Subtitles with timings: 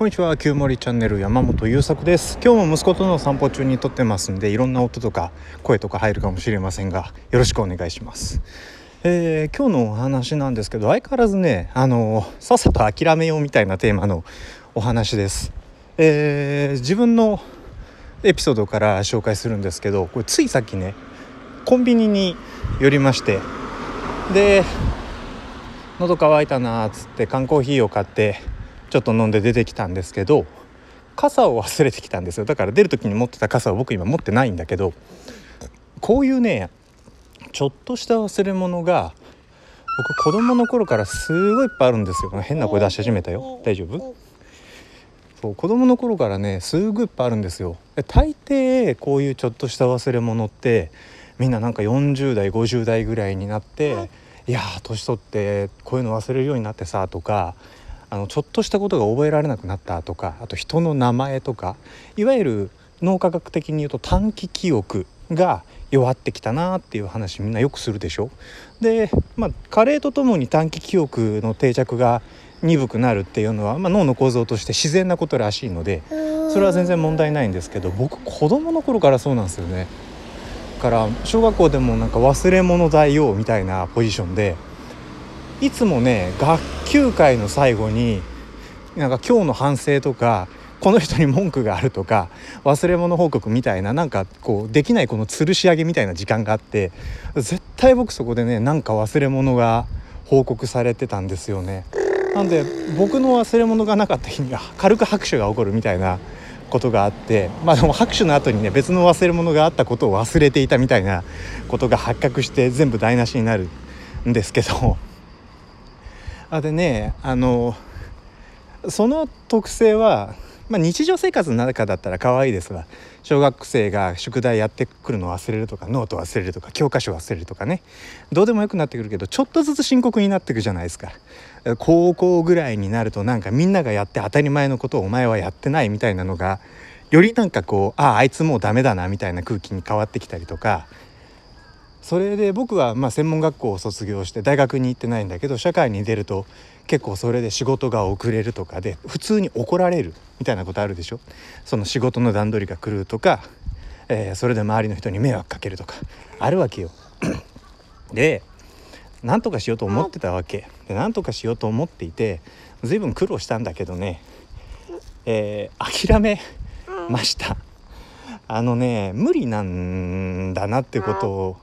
[0.00, 2.38] こんにちは旧森チャンネル山本優作です。
[2.42, 5.30] 今日も息子との散歩中に撮ってますんでいろんな音とか
[5.62, 8.40] 声とか入るかもしれませんがよろしくお願いします。
[9.04, 14.24] えー、今日のお話なんですけど相変わらずねあのさっさと諦めようみたいなテーマの
[14.74, 15.52] お話です、
[15.98, 17.38] えー、自分の
[18.22, 20.94] エピソードから紹介するんですけどこれついさっきね
[21.66, 22.36] コンビニに
[22.80, 23.38] 寄りまして
[24.32, 24.64] で
[25.98, 28.40] 喉乾いたなっつって缶コーヒーを買って
[28.90, 30.44] ちょっと飲んで出てきたんですけど
[31.16, 32.44] 傘を忘れてきたんですよ。
[32.44, 34.92] だから出る時に持ってた傘を僕今持ってないんだけど
[36.00, 36.70] こういうね
[37.52, 39.12] ちょっとした忘れ物が
[39.98, 42.30] 僕子供の頃からすごいいっぱいあるんですよ。
[42.42, 43.60] 変な声出し始めたよ。
[43.64, 44.14] 大丈夫？
[45.42, 47.76] そう子供の頃からねすごいいっぱいあるんですよ。
[48.06, 50.90] 大抵こういうちょっとした忘れ物って
[51.38, 54.10] みんななんか40代50代ぐらいになって
[54.46, 57.54] 「いや年取ってこういうの忘れるようになってさ」とか
[58.10, 61.76] あのちょっとしたことが覚えられなくなったとかあと人の名前とか
[62.16, 62.70] いわゆる
[63.02, 68.30] 脳科学的に言うと短期記憶が弱ってきたなっていう話みんなよくするでしょ。
[68.80, 72.22] でまあ加齢とともに短期記憶の定着が
[72.62, 76.02] 鈍くなるっていうのは、まあ、脳の構造として自然なことらしいので
[76.52, 79.86] それは全然問題ないんですけど僕子供の頃からそうなんですよね。
[80.80, 84.56] から小学校でもなんか忘れ物代用みたいなポジションで
[85.60, 88.22] いつもね学級会の最後に
[88.96, 90.48] なんか今日の反省とか
[90.80, 92.30] この人に文句があるとか
[92.64, 96.90] 忘れ物報告みたいななんかこうできないこの吊るし上げみたいな時間があって
[97.34, 99.86] 絶対僕そこでねなんか忘れ物が
[100.24, 101.84] 報告されてたんですよね。
[102.34, 102.64] なんで
[102.96, 106.18] 僕の忘れ物がなかった日には軽く拍手が起こるみたいな
[106.70, 111.24] ことがあってまあでも拍手の後にね別の忘れ物があったことを忘れていたみたいな
[111.68, 113.68] ことが発覚して全部台無しになる
[114.28, 114.96] んですけど
[116.50, 117.76] あでねあの
[118.88, 120.34] その特性は、
[120.68, 122.86] まあ、日常生活の中だったら可愛いですわ
[123.22, 127.82] 小学生が宿題やってくるの忘れるとかノート忘れるとか教科書忘れるとかね。
[128.32, 131.12] どうでもよくなってくるけどちょっとずつ深刻になってくじゃないですか。
[131.78, 136.60] 高校ぐらいになるとなんかみんながやって当たり前のことをお前はやってないみたいなのが
[137.10, 140.86] よりなんかこうあああいつもうダメだなみたいな空気に変わってきたりとか
[142.02, 146.46] それで僕はま専門学校を卒業して大学に行ってないんだけど社会に出ると
[146.86, 151.20] 結構それで仕事が遅れるとかで普通に怒られるみたいなことあるでしょ？
[151.64, 153.40] その仕事の段取りが狂うとか、
[154.08, 155.94] えー、それで周りの人に迷惑かけるとか
[156.38, 156.90] あるわけよ。
[158.12, 158.42] で
[159.22, 162.40] 何とかしようと思ってたわけで何とかしようと思っていて
[162.82, 164.22] 随分苦労したんだけどね、
[165.26, 166.40] えー、諦め
[167.10, 167.56] ました。
[168.48, 171.56] あのね無理なんだなってことを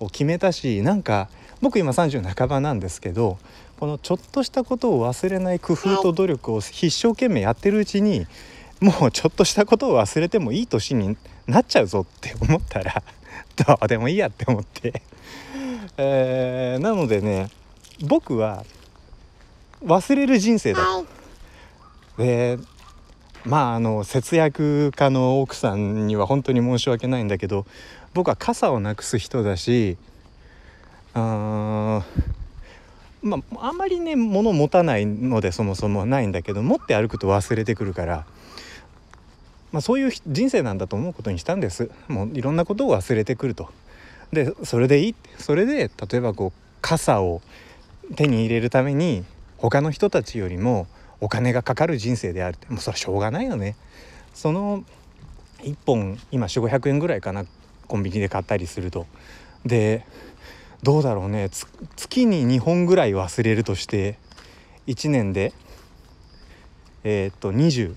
[0.00, 1.28] を決めたしなんか
[1.60, 3.38] 僕今30半ばなんですけど
[3.78, 8.26] このちょっとしたことを忘れない工夫と努力を一生懸命やってるうちに
[8.80, 11.16] もうちょっとしたことを忘れてもいい年に
[11.46, 13.02] なっちゃうぞって思ったら
[13.66, 15.02] どうでもいいやって思って。
[15.96, 17.50] えー、なのでね
[18.00, 18.64] 僕は
[19.84, 20.82] 忘れる人生だ
[22.18, 22.58] で
[23.44, 27.66] まああの節約家の奥さんには本当に申し訳ないんだけど
[28.14, 29.98] 僕は傘をなくす人だし
[31.12, 32.02] あ
[33.22, 38.26] まああんまりね物持たないのでそもそもないんだけど持って歩くと忘れてくるから、
[39.72, 43.68] まあ、そういう人生なんだと思うことにしたんですもういろんなことを忘れてくると。
[44.32, 45.14] でそれでいい？
[45.38, 47.40] それで例えばこう傘を
[48.16, 49.24] 手に入れるために
[49.58, 50.86] 他の人たちよりも
[51.20, 52.56] お金がかかる人生である。
[52.56, 53.76] ってもうそれしょうがないよね。
[54.34, 54.84] その
[55.62, 57.44] 1本今4500円ぐらいかな
[57.86, 59.06] コンビニで買ったりすると。
[59.64, 60.04] で
[60.82, 61.48] どうだろうね。
[61.96, 64.18] 月に2本ぐらい忘れるとして
[64.86, 65.52] 1年で
[67.04, 67.94] えー、っと24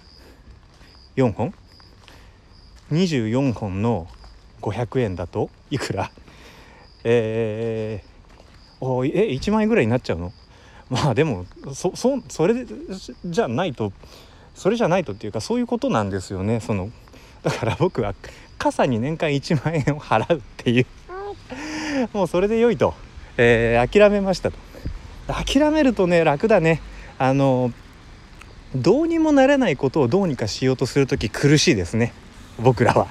[1.34, 1.53] 本
[2.91, 4.07] ？24本の
[4.61, 6.11] 500円だといくら？
[7.03, 10.31] えー、おえ1万円ぐらいになっちゃうの？
[10.89, 12.65] まあでもそそそれ
[13.25, 13.91] じゃないと
[14.55, 16.89] それじゃないとっていうかそういうことなんですよねその
[17.43, 18.13] だから僕は
[18.57, 20.85] 傘に年間1万円を払うっていう
[22.13, 22.93] もうそれで良いと、
[23.37, 24.57] えー、諦めましたと。
[25.28, 26.81] 諦めるとね楽だね。
[27.17, 27.72] あの
[28.75, 32.13] どうにもならないことをどうにかしようとする時苦しいですね。
[32.59, 33.07] 僕らは。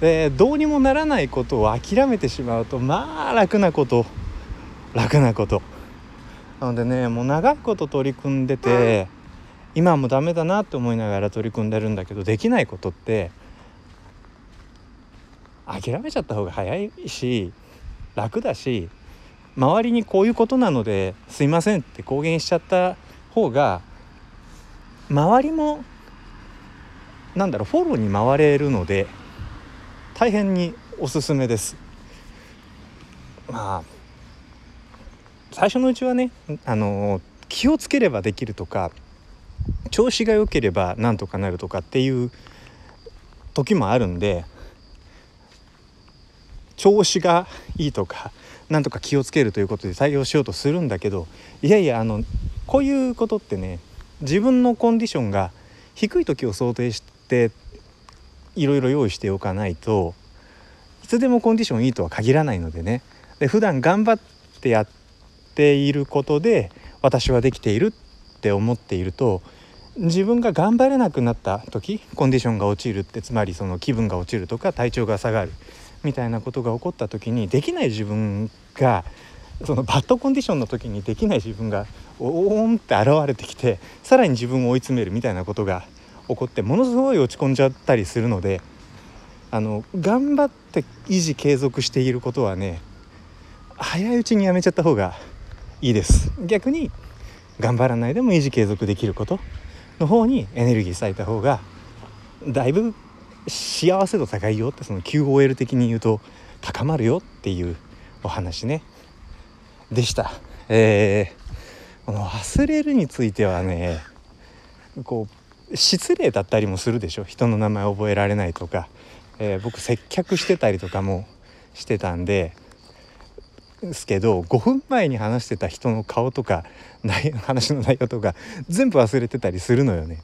[0.00, 4.06] でどうにもならないことを諦めてしまうとまあ楽なこと。
[4.94, 5.62] 楽なこと。
[6.60, 9.08] なのでねもう長いこと取り組んでて
[9.74, 13.30] 今もダメだなって思いながら取り組んでるんだけどできないことって
[15.66, 17.52] 諦めちゃった方が早いし
[18.14, 18.88] 楽だし
[19.56, 22.96] 周りにこういうことなのですいませんって公言しちゃった
[23.30, 23.82] 方が
[25.10, 25.84] 周りも
[27.34, 29.06] なんだろうフォローに回れるので
[30.14, 31.76] 大変におすすめです。
[33.50, 33.95] まあ
[35.52, 36.30] 最初のうちはね
[36.64, 38.90] あの気をつければできるとか
[39.90, 42.30] 調子が良ければなんとかなるとかっていう
[43.54, 44.44] 時もあるんで
[46.76, 47.46] 調子が
[47.78, 48.32] いいとか
[48.68, 51.26] なんとか気をつけるということで対応しようとするんだけど
[51.62, 52.22] いやいやあの
[52.66, 53.78] こういうことってね
[54.20, 55.52] 自分のコンディションが
[55.94, 57.50] 低い時を想定して
[58.56, 60.14] いろいろ用意しておかないと
[61.04, 63.00] いつでもコンディションいいとは限らないのでね。
[63.38, 65.05] で普段頑張ってやって
[65.56, 66.70] ていることで
[67.00, 69.42] 私はできているって思っていると
[69.96, 75.50] 自分が頑張れなくなった時コンディションが落ちるってつまりその気分が落ちるとか体調が下がる
[76.04, 79.04] みたいなことが起こった時にできない自分が
[79.64, 81.86] そのバッドコンディションの時にできない自分が
[82.18, 85.84] おーんって現れてきてさらに自分を追い詰めるみたいなことが
[86.28, 88.60] 起こってものすごい落ち込んじゃったりするので
[89.50, 92.80] あの頑張って維持継続していることはね
[93.78, 95.14] 早いうちにやめちゃった方が
[95.82, 96.32] いいです。
[96.44, 96.90] 逆に
[97.60, 99.38] 頑張らないでも維持継続できること
[100.00, 101.60] の方にエネルギー割いた方が
[102.46, 102.94] だいぶ
[103.48, 106.20] 幸せ度高いよってその QOL 的に言うと
[106.60, 107.76] 高まるよっていう
[108.22, 108.82] お話ね。
[109.92, 110.32] でした。
[110.68, 114.00] えー、この忘れるについてはね
[115.04, 115.28] こ
[115.70, 117.24] う失礼だったりもするでしょ。
[117.24, 118.88] 人の名前覚えられないとか、
[119.38, 121.26] えー、僕接客してたりとかも
[121.74, 122.56] してたんで
[123.80, 126.64] ですけど5分前に話してた人の顔とか
[127.42, 128.34] 話の内容とか
[128.68, 130.22] 全部忘れてたりするのよね。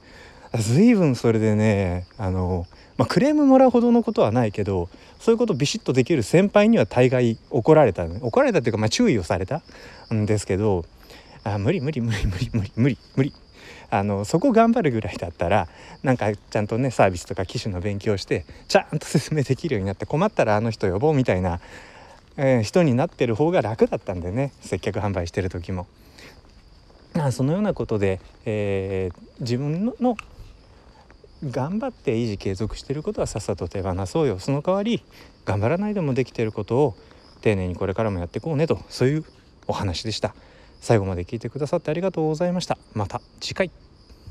[0.58, 2.66] 随分それでねあの、
[2.98, 9.62] まあ、クレームもらうほどのことはないけどそういうことビシッとできる先輩には大概怒られた、ね、怒られたっていうか、まあ、注意をされた
[10.12, 10.84] んですけど
[11.42, 13.32] あ無理無理無理無理無理無理無理
[13.88, 15.68] あのそこ頑張るぐらいだったら
[16.02, 21.60] なんかちゃんとねサービスとか機種の勉強してちゃんと説明できるようになって困ったらあの人呼ぼうみたいな、
[22.36, 24.52] えー、人になってる方が楽だったんでね。
[24.60, 25.86] 接客販売してる時も。
[27.14, 30.16] まあそのようなことで、えー、自分の
[31.44, 34.38] 頑張って維持継続してることはさっさと手放そうよ。
[34.38, 35.02] その代わり
[35.44, 36.96] 頑張らないでもできてることを
[37.40, 39.24] 丁寧にこれからもやっていこうねとそういう
[39.66, 40.34] お話でした。
[40.80, 42.78] 最後まで聞いてくださってありがとうございました。
[42.94, 43.91] また次回。